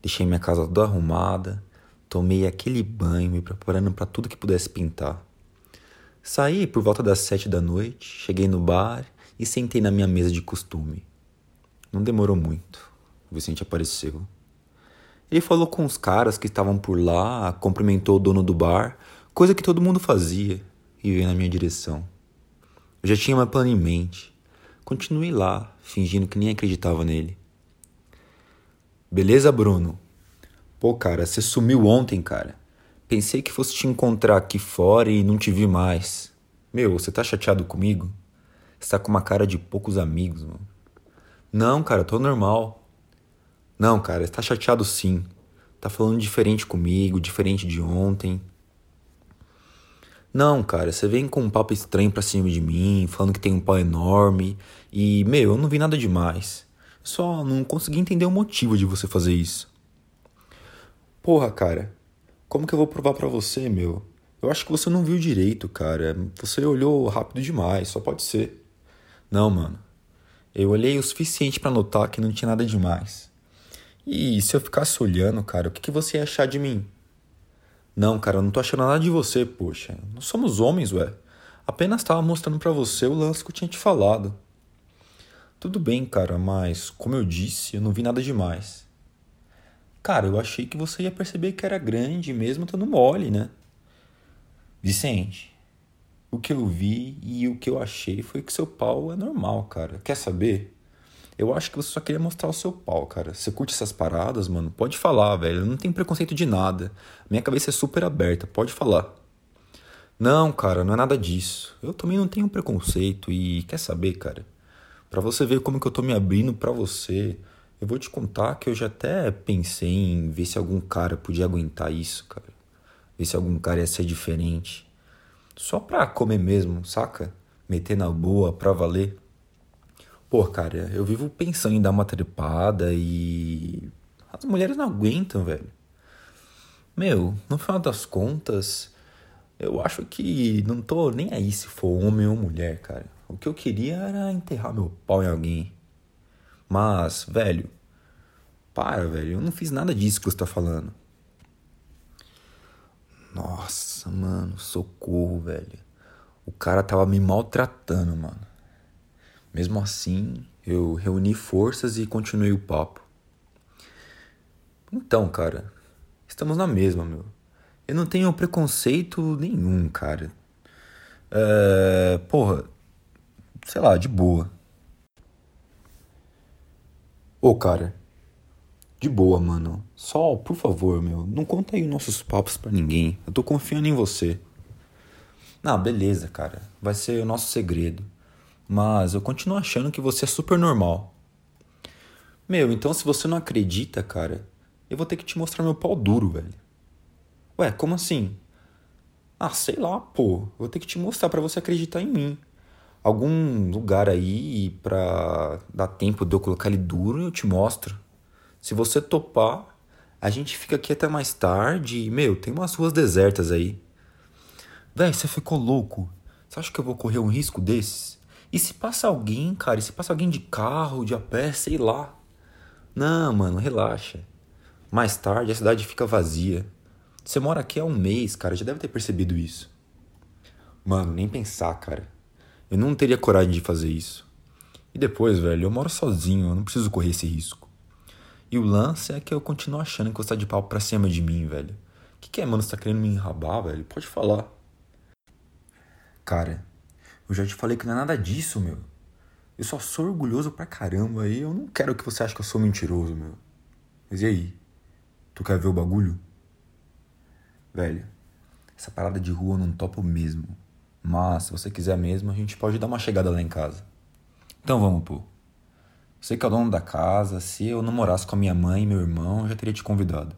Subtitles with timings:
[0.02, 1.64] Deixei minha casa toda arrumada,
[2.10, 5.24] tomei aquele banho me preparando para tudo que pudesse pintar.
[6.22, 9.06] Saí por volta das sete da noite, cheguei no bar
[9.38, 11.02] e sentei na minha mesa de costume.
[11.90, 12.86] Não demorou muito.
[13.30, 14.20] O Vicente apareceu.
[15.30, 18.96] Ele falou com os caras que estavam por lá, cumprimentou o dono do bar,
[19.34, 20.62] coisa que todo mundo fazia,
[21.02, 22.04] e veio na minha direção.
[23.02, 24.34] Eu já tinha meu plano em mente.
[24.84, 27.36] Continuei lá, fingindo que nem acreditava nele.
[29.10, 29.98] Beleza, Bruno?
[30.80, 32.56] Pô, cara, você sumiu ontem, cara.
[33.06, 36.32] Pensei que fosse te encontrar aqui fora e não te vi mais.
[36.72, 38.10] Meu, você tá chateado comigo?
[38.78, 40.60] Você tá com uma cara de poucos amigos, mano.
[41.52, 42.77] Não, cara, tô normal.
[43.78, 45.24] Não, cara, está chateado sim.
[45.80, 48.40] Tá falando diferente comigo, diferente de ontem.
[50.34, 53.52] Não, cara, você vem com um papo estranho pra cima de mim, falando que tem
[53.52, 54.58] um pau enorme.
[54.92, 56.66] E, meu, eu não vi nada demais.
[57.02, 59.72] Só não consegui entender o motivo de você fazer isso.
[61.22, 61.94] Porra, cara,
[62.48, 64.04] como que eu vou provar para você, meu?
[64.42, 66.16] Eu acho que você não viu direito, cara.
[66.40, 68.64] Você olhou rápido demais, só pode ser.
[69.30, 69.78] Não, mano.
[70.54, 73.30] Eu olhei o suficiente para notar que não tinha nada demais.
[74.10, 76.86] E se eu ficasse olhando, cara, o que, que você ia achar de mim?
[77.94, 79.98] Não, cara, eu não tô achando nada de você, poxa.
[80.14, 81.12] Nós somos homens, ué.
[81.66, 84.34] Apenas tava mostrando para você o lance que eu tinha te falado.
[85.60, 88.86] Tudo bem, cara, mas como eu disse, eu não vi nada demais.
[90.02, 93.50] Cara, eu achei que você ia perceber que era grande mesmo estando mole, né?
[94.82, 95.54] Vicente,
[96.30, 99.64] o que eu vi e o que eu achei foi que seu pau é normal,
[99.64, 100.00] cara.
[100.02, 100.77] Quer saber?
[101.38, 103.32] Eu acho que você só queria mostrar o seu pau, cara.
[103.32, 104.72] Você curte essas paradas, mano?
[104.72, 105.64] Pode falar, velho.
[105.64, 106.90] Não tem preconceito de nada.
[107.30, 109.14] Minha cabeça é super aberta, pode falar.
[110.18, 111.76] Não, cara, não é nada disso.
[111.80, 114.44] Eu também não tenho preconceito e quer saber, cara?
[115.08, 117.38] Para você ver como que eu tô me abrindo para você,
[117.80, 121.44] eu vou te contar que eu já até pensei em ver se algum cara podia
[121.44, 122.48] aguentar isso, cara.
[123.16, 124.84] Ver se algum cara ia ser diferente.
[125.56, 127.32] Só pra comer mesmo, saca?
[127.68, 129.16] Meter na boa, pra valer.
[130.30, 133.90] Pô, cara, eu vivo pensando em dar uma trepada e.
[134.30, 135.70] As mulheres não aguentam, velho.
[136.94, 138.92] Meu, no final das contas,
[139.58, 143.06] eu acho que não tô nem aí se for homem ou mulher, cara.
[143.26, 145.72] O que eu queria era enterrar meu pau em alguém.
[146.68, 147.70] Mas, velho,
[148.74, 150.92] para, velho, eu não fiz nada disso que você tá falando.
[153.34, 155.78] Nossa, mano, socorro, velho.
[156.44, 158.40] O cara tava me maltratando, mano.
[159.52, 163.02] Mesmo assim, eu reuni forças e continuei o papo.
[164.92, 165.72] Então, cara,
[166.26, 167.24] estamos na mesma, meu.
[167.86, 170.30] Eu não tenho preconceito nenhum, cara.
[171.30, 172.64] É, porra,
[173.66, 174.50] sei lá, de boa.
[177.40, 177.94] Ô, cara,
[179.00, 179.84] de boa, mano.
[179.94, 183.18] Só, por favor, meu, não conta aí nossos papos para ninguém.
[183.26, 184.40] Eu tô confiando em você.
[185.62, 186.62] Não, beleza, cara.
[186.80, 188.04] Vai ser o nosso segredo.
[188.68, 191.14] Mas eu continuo achando que você é super normal.
[192.46, 194.46] Meu, então se você não acredita, cara,
[194.90, 196.52] eu vou ter que te mostrar meu pau duro, velho.
[197.58, 198.36] Ué, como assim?
[199.40, 200.48] Ah, sei lá, pô.
[200.58, 202.38] Vou ter que te mostrar para você acreditar em mim.
[203.02, 207.98] Algum lugar aí pra dar tempo de eu colocar ele duro, eu te mostro.
[208.60, 209.78] Se você topar,
[210.20, 213.80] a gente fica aqui até mais tarde e, meu, tem umas ruas desertas aí.
[214.94, 216.10] Véi, você ficou louco?
[216.48, 218.17] Você acha que eu vou correr um risco desses?
[218.52, 221.76] E se passa alguém, cara, e se passa alguém de carro, de a pé, sei
[221.76, 222.14] lá.
[222.94, 224.20] Não, mano, relaxa.
[224.90, 226.66] Mais tarde a cidade fica vazia.
[227.22, 229.70] Você mora aqui há um mês, cara, já deve ter percebido isso.
[230.84, 232.08] Mano, nem pensar, cara.
[232.70, 234.26] Eu não teria coragem de fazer isso.
[234.94, 237.68] E depois, velho, eu moro sozinho, eu não preciso correr esse risco.
[238.50, 241.08] E o lance é que eu continuo achando que você tá de pau pra cima
[241.08, 241.74] de mim, velho.
[242.16, 242.62] O que, que é, mano?
[242.62, 243.84] Você tá querendo me enrabar, velho?
[243.84, 244.46] Pode falar.
[246.24, 246.64] Cara,
[247.28, 248.78] eu já te falei que não é nada disso, meu.
[249.56, 252.44] Eu só sou orgulhoso pra caramba e eu não quero que você ache que eu
[252.44, 253.34] sou mentiroso, meu.
[254.10, 254.56] Mas e aí?
[255.34, 256.18] Tu quer ver o bagulho?
[257.74, 258.06] Velho,
[258.76, 260.48] essa parada de rua eu não topo mesmo.
[261.02, 263.84] Mas, se você quiser mesmo, a gente pode dar uma chegada lá em casa.
[264.62, 265.22] Então vamos, pô.
[266.20, 268.82] Você que é o dono da casa, se eu não morasse com a minha mãe
[268.82, 270.36] e meu irmão, eu já teria te convidado.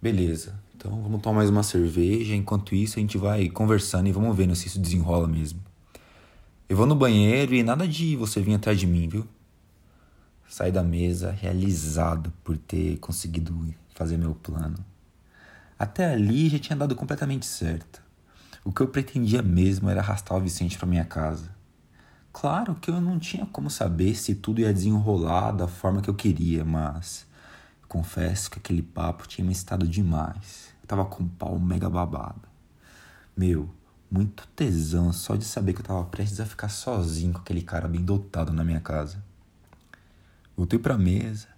[0.00, 2.36] Beleza, então vamos tomar mais uma cerveja.
[2.36, 5.60] Enquanto isso, a gente vai conversando e vamos vendo se isso desenrola mesmo.
[6.68, 9.26] Eu vou no banheiro e nada de você vir atrás de mim, viu?
[10.48, 14.78] Saí da mesa realizado por ter conseguido fazer meu plano.
[15.76, 18.00] Até ali já tinha dado completamente certo.
[18.64, 21.50] O que eu pretendia mesmo era arrastar o Vicente para minha casa.
[22.32, 26.14] Claro que eu não tinha como saber se tudo ia desenrolar da forma que eu
[26.14, 27.26] queria, mas
[27.88, 30.68] confesso que aquele papo tinha me estado demais.
[30.82, 32.42] Eu tava com o pau mega babado.
[33.36, 33.70] Meu,
[34.10, 37.88] muito tesão só de saber que eu tava prestes a ficar sozinho com aquele cara
[37.88, 39.22] bem dotado na minha casa.
[40.56, 41.48] Voltei pra mesa,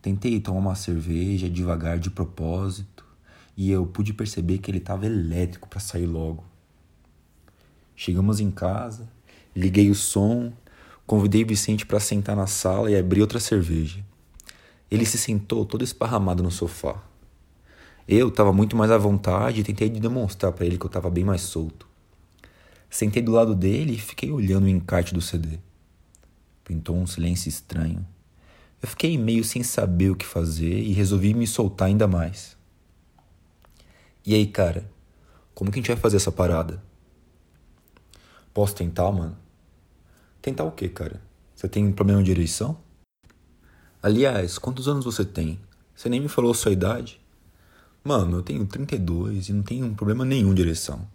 [0.00, 3.04] tentei tomar uma cerveja devagar de propósito
[3.56, 6.44] e eu pude perceber que ele tava elétrico para sair logo.
[7.96, 9.08] Chegamos em casa,
[9.54, 10.52] liguei o som,
[11.06, 14.04] convidei Vicente para sentar na sala e abri outra cerveja.
[14.94, 17.02] Ele se sentou todo esparramado no sofá.
[18.06, 21.24] Eu estava muito mais à vontade e tentei demonstrar para ele que eu estava bem
[21.24, 21.88] mais solto.
[22.88, 25.58] Sentei do lado dele e fiquei olhando o encarte do CD.
[26.62, 28.06] Pintou um silêncio estranho.
[28.80, 32.56] Eu fiquei meio sem saber o que fazer e resolvi me soltar ainda mais.
[34.24, 34.88] E aí, cara,
[35.56, 36.80] como que a gente vai fazer essa parada?
[38.52, 39.36] Posso tentar, mano?
[40.40, 41.20] Tentar o quê, cara?
[41.56, 42.83] Você tem problema de ereção?
[44.04, 45.58] Aliás, quantos anos você tem?
[45.96, 47.18] Você nem me falou a sua idade?
[48.04, 51.08] Mano, eu tenho 32 e não tenho problema nenhum de ereção.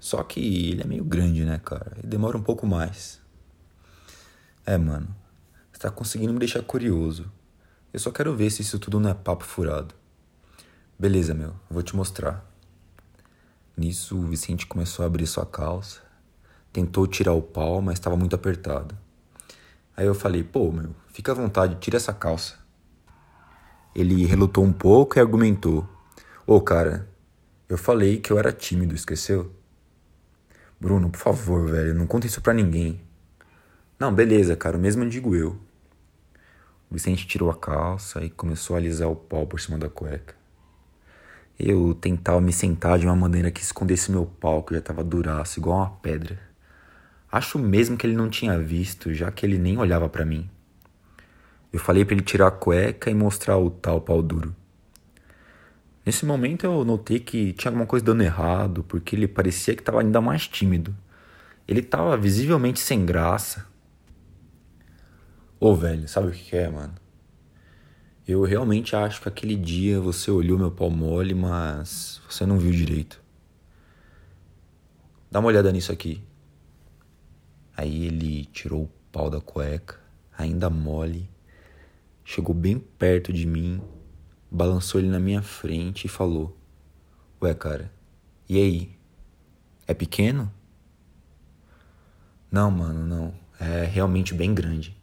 [0.00, 1.98] Só que ele é meio grande, né, cara?
[2.02, 3.20] E demora um pouco mais.
[4.64, 5.14] É, mano.
[5.70, 7.30] Você tá conseguindo me deixar curioso.
[7.92, 9.94] Eu só quero ver se isso tudo não é papo furado.
[10.98, 11.54] Beleza, meu.
[11.68, 12.42] Vou te mostrar.
[13.76, 16.08] Nisso, o Vicente começou a abrir sua calça
[16.72, 18.96] tentou tirar o pau, mas estava muito apertado.
[19.98, 22.54] Aí eu falei: pô, meu, fica à vontade, tira essa calça.
[23.92, 25.88] Ele relutou um pouco e argumentou:
[26.46, 27.08] Ô, oh, cara,
[27.68, 29.50] eu falei que eu era tímido, esqueceu?
[30.80, 33.00] Bruno, por favor, velho, não conta isso pra ninguém.
[33.98, 35.58] Não, beleza, cara, o mesmo digo eu.
[36.88, 40.36] O Vicente tirou a calça e começou a alisar o pau por cima da cueca.
[41.58, 45.58] Eu tentava me sentar de uma maneira que escondesse meu pau, que já estava duraço,
[45.58, 46.47] igual uma pedra.
[47.30, 50.48] Acho mesmo que ele não tinha visto, já que ele nem olhava para mim.
[51.70, 54.54] Eu falei para ele tirar a cueca e mostrar o tal pau duro.
[56.06, 60.00] Nesse momento eu notei que tinha alguma coisa dando errado, porque ele parecia que estava
[60.00, 60.96] ainda mais tímido.
[61.66, 63.66] Ele estava visivelmente sem graça.
[65.60, 66.94] Ô velho, sabe o que é, mano?
[68.26, 72.72] Eu realmente acho que aquele dia você olhou meu pau mole, mas você não viu
[72.72, 73.20] direito.
[75.30, 76.22] Dá uma olhada nisso aqui.
[77.78, 80.00] Aí ele tirou o pau da cueca,
[80.36, 81.30] ainda mole,
[82.24, 83.80] chegou bem perto de mim,
[84.50, 86.58] balançou ele na minha frente e falou:
[87.40, 87.92] Ué, cara,
[88.48, 88.98] e aí?
[89.86, 90.52] É pequeno?
[92.50, 93.34] Não, mano, não.
[93.60, 95.00] É realmente bem grande.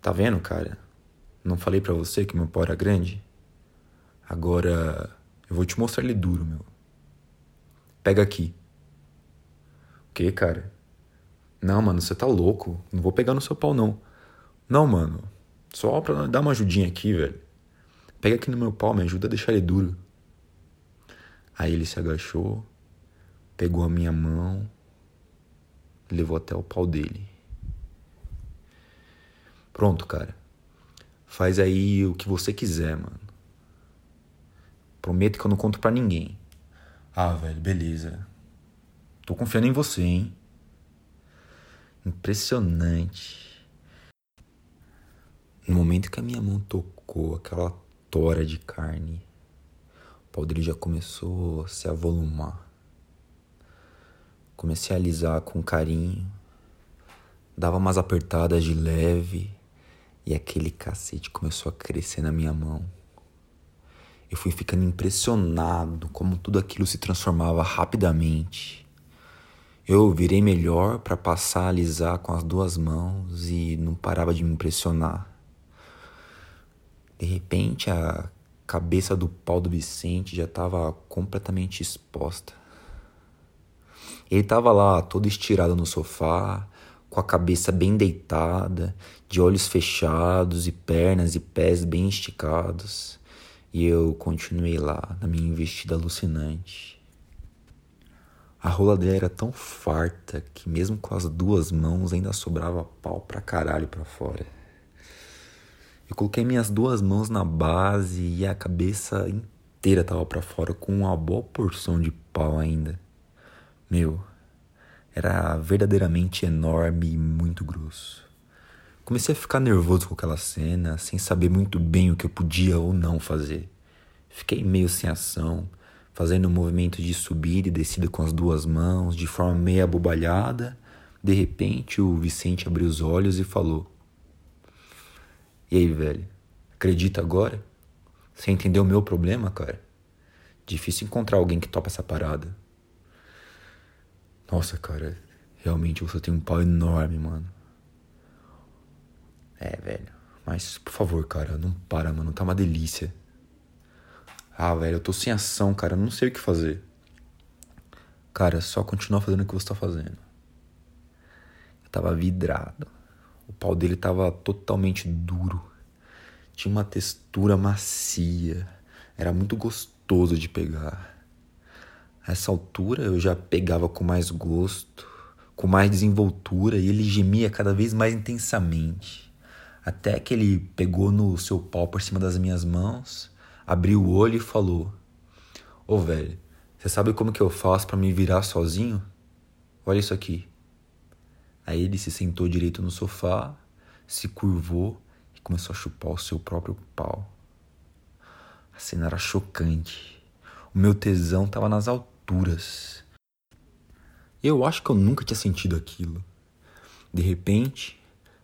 [0.00, 0.78] Tá vendo, cara?
[1.44, 3.22] Não falei para você que meu pau era grande?
[4.26, 5.14] Agora
[5.50, 6.64] eu vou te mostrar ele duro, meu.
[8.02, 8.54] Pega aqui.
[10.08, 10.71] O que, cara?
[11.62, 12.82] Não, mano, você tá louco.
[12.92, 13.98] Não vou pegar no seu pau, não.
[14.68, 15.22] Não, mano.
[15.72, 17.40] Só pra dar uma ajudinha aqui, velho.
[18.20, 19.96] Pega aqui no meu pau, me ajuda a deixar ele duro.
[21.56, 22.66] Aí ele se agachou,
[23.56, 24.68] pegou a minha mão
[26.12, 27.26] levou até o pau dele.
[29.72, 30.36] Pronto, cara.
[31.26, 33.20] Faz aí o que você quiser, mano.
[35.00, 36.38] Prometo que eu não conto pra ninguém.
[37.16, 38.26] Ah, velho, beleza.
[39.26, 40.36] Tô confiando em você, hein?
[42.04, 43.64] Impressionante.
[45.66, 47.72] No momento que a minha mão tocou aquela
[48.10, 49.22] tora de carne,
[50.26, 52.68] o pau dele já começou a se avolumar.
[54.56, 56.26] Comecei a alisar com carinho,
[57.56, 59.50] dava umas apertadas de leve
[60.26, 62.84] e aquele cacete começou a crescer na minha mão.
[64.30, 68.82] Eu fui ficando impressionado como tudo aquilo se transformava rapidamente.
[69.94, 74.42] Eu virei melhor para passar a alisar com as duas mãos e não parava de
[74.42, 75.30] me impressionar.
[77.18, 78.30] De repente, a
[78.66, 82.54] cabeça do pau do Vicente já estava completamente exposta.
[84.30, 86.66] Ele estava lá todo estirado no sofá,
[87.10, 88.96] com a cabeça bem deitada,
[89.28, 93.20] de olhos fechados e pernas e pés bem esticados.
[93.70, 97.01] E eu continuei lá na minha investida alucinante.
[98.62, 103.20] A rola dele era tão farta que mesmo com as duas mãos ainda sobrava pau
[103.20, 104.46] pra caralho pra fora.
[106.08, 110.92] Eu coloquei minhas duas mãos na base e a cabeça inteira tava para fora com
[110.92, 113.00] uma boa porção de pau ainda.
[113.90, 114.22] Meu,
[115.12, 118.24] era verdadeiramente enorme e muito grosso.
[119.04, 122.78] Comecei a ficar nervoso com aquela cena, sem saber muito bem o que eu podia
[122.78, 123.68] ou não fazer.
[124.28, 125.68] Fiquei meio sem ação,
[126.12, 130.78] fazendo um movimento de subida e descida com as duas mãos, de forma meio abobalhada.
[131.22, 133.92] De repente, o Vicente abriu os olhos e falou:
[135.72, 136.28] e aí, velho?
[136.74, 137.64] Acredita agora?
[138.34, 139.82] Você entendeu o meu problema, cara?
[140.66, 142.54] Difícil encontrar alguém que topa essa parada.
[144.50, 145.16] Nossa, cara,
[145.64, 147.46] realmente você tem um pau enorme, mano.
[149.58, 150.12] É, velho.
[150.44, 152.34] Mas, por favor, cara, não para, mano.
[152.34, 153.10] Tá uma delícia.
[154.64, 155.94] Ah, velho, eu tô sem ação, cara.
[155.94, 156.80] Eu não sei o que fazer.
[158.32, 160.16] Cara, só continua fazendo o que você tá fazendo.
[161.82, 162.86] Eu tava vidrado.
[163.48, 165.60] O pau dele estava totalmente duro.
[166.54, 168.68] Tinha uma textura macia.
[169.18, 171.12] Era muito gostoso de pegar.
[172.24, 175.08] A essa altura eu já pegava com mais gosto,
[175.56, 179.34] com mais desenvoltura e ele gemia cada vez mais intensamente.
[179.84, 183.31] Até que ele pegou no seu pau por cima das minhas mãos,
[183.66, 184.92] abriu o olho e falou:
[185.86, 186.38] Ô oh, velho,
[186.78, 189.02] você sabe como que eu faço para me virar sozinho?
[189.84, 190.48] Olha isso aqui.
[191.66, 193.54] Aí ele se sentou direito no sofá,
[194.06, 195.00] se curvou
[195.34, 197.30] e começou a chupar o seu próprio pau.
[198.74, 200.22] A cena era chocante.
[200.74, 203.04] O meu tesão estava nas alturas.
[204.42, 206.24] Eu acho que eu nunca tinha sentido aquilo.
[207.14, 208.02] De repente,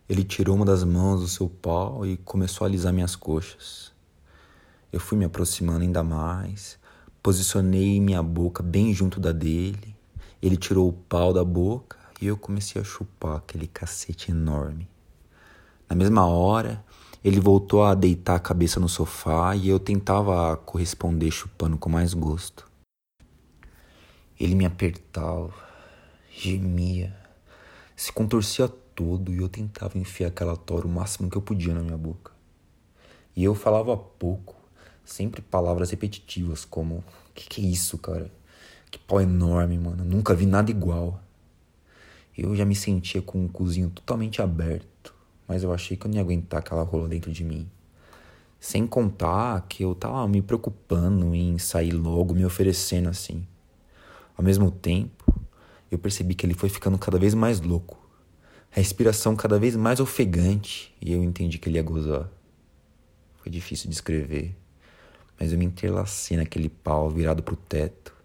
[0.09, 3.91] ele tirou uma das mãos do seu pau e começou a alisar minhas coxas.
[4.91, 6.79] Eu fui me aproximando ainda mais,
[7.23, 9.95] posicionei minha boca bem junto da dele.
[10.41, 14.89] Ele tirou o pau da boca e eu comecei a chupar aquele cacete enorme.
[15.89, 16.83] Na mesma hora,
[17.23, 22.15] ele voltou a deitar a cabeça no sofá e eu tentava corresponder chupando com mais
[22.15, 22.67] gosto.
[24.41, 25.53] Ele me apertava,
[26.31, 27.15] gemia,
[27.95, 31.81] se contorcia todo e eu tentava enfiar aquela tora o máximo que eu podia na
[31.81, 32.33] minha boca.
[33.37, 34.58] E eu falava pouco,
[35.09, 37.03] sempre palavras repetitivas como:
[37.35, 38.31] Que que é isso, cara?
[38.91, 40.05] Que pau enorme, mano.
[40.05, 41.21] Nunca vi nada igual.
[42.37, 45.15] Eu já me sentia com o cozinho totalmente aberto,
[45.47, 47.69] mas eu achei que eu não ia aguentar aquela rola dentro de mim.
[48.61, 53.47] Sem contar que eu tava me preocupando em sair logo, me oferecendo assim.
[54.37, 55.35] Ao mesmo tempo,
[55.91, 57.99] eu percebi que ele foi ficando cada vez mais louco.
[58.71, 62.29] A respiração cada vez mais ofegante e eu entendi que ele ia gozar.
[63.39, 64.55] Foi difícil de escrever,
[65.39, 68.19] mas eu me entrelacei naquele pau virado pro teto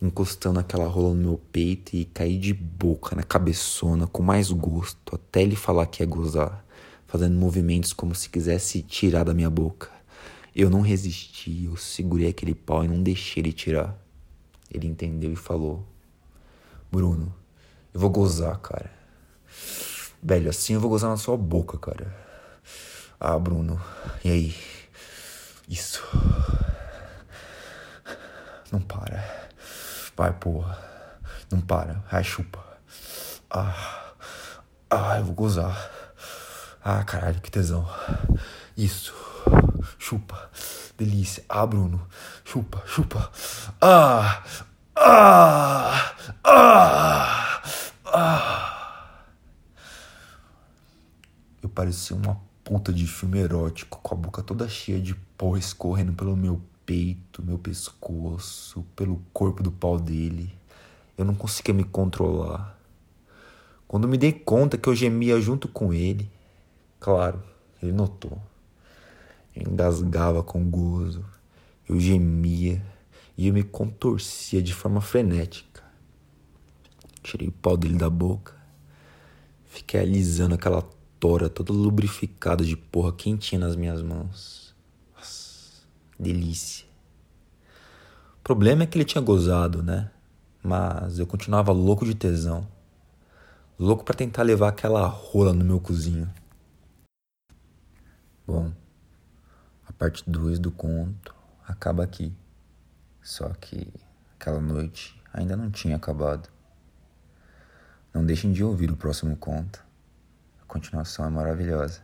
[0.00, 5.14] encostando aquela rola no meu peito e caí de boca na cabeçona com mais gosto,
[5.14, 6.64] até ele falar que ia gozar,
[7.06, 9.90] fazendo movimentos como se quisesse tirar da minha boca.
[10.54, 13.98] Eu não resisti, eu segurei aquele pau e não deixei ele tirar.
[14.70, 15.84] Ele entendeu e falou:
[16.90, 17.34] Bruno,
[17.92, 18.90] eu vou gozar, cara.
[20.22, 22.14] Velho, assim eu vou gozar na sua boca, cara.
[23.18, 23.80] Ah, Bruno,
[24.24, 24.54] e aí?
[25.68, 26.02] Isso.
[28.70, 29.48] Não para.
[30.16, 30.78] Vai, porra.
[31.50, 32.02] Não para.
[32.10, 32.62] Ai, chupa.
[33.50, 34.12] Ah.
[34.90, 35.90] Ah, eu vou gozar.
[36.84, 37.88] Ah, caralho, que tesão.
[38.76, 39.14] Isso.
[39.98, 40.50] Chupa.
[40.98, 41.44] Delícia.
[41.48, 42.06] Ah, Bruno.
[42.44, 43.30] Chupa, chupa.
[43.80, 44.42] Ah.
[44.96, 46.14] Ah.
[46.44, 47.62] Ah.
[48.04, 49.24] Ah.
[51.62, 56.14] Eu parecia uma puta de filme erótico, com a boca toda cheia de pó escorrendo
[56.14, 60.52] pelo meu peito, meu pescoço, pelo corpo do pau dele.
[61.16, 62.76] Eu não conseguia me controlar.
[63.86, 66.30] Quando me dei conta que eu gemia junto com ele,
[66.98, 67.42] claro,
[67.82, 68.40] ele notou.
[69.54, 71.24] Eu engasgava com gozo,
[71.86, 72.82] eu gemia
[73.36, 75.84] e eu me contorcia de forma frenética.
[77.22, 78.54] Tirei o pau dele da boca,
[79.66, 80.82] fiquei alisando aquela
[81.48, 84.74] toda lubrificada de porra quentinha nas minhas mãos.
[86.18, 86.84] Delícia.
[88.38, 90.10] O problema é que ele tinha gozado, né?
[90.62, 92.68] Mas eu continuava louco de tesão.
[93.78, 96.30] Louco para tentar levar aquela rola no meu cozinho.
[98.46, 98.70] Bom,
[99.88, 101.34] a parte 2 do conto
[101.66, 102.34] acaba aqui.
[103.22, 103.88] Só que
[104.38, 106.50] aquela noite ainda não tinha acabado.
[108.12, 109.82] Não deixem de ouvir o próximo conto.
[110.74, 112.02] Continuação é maravilhosa.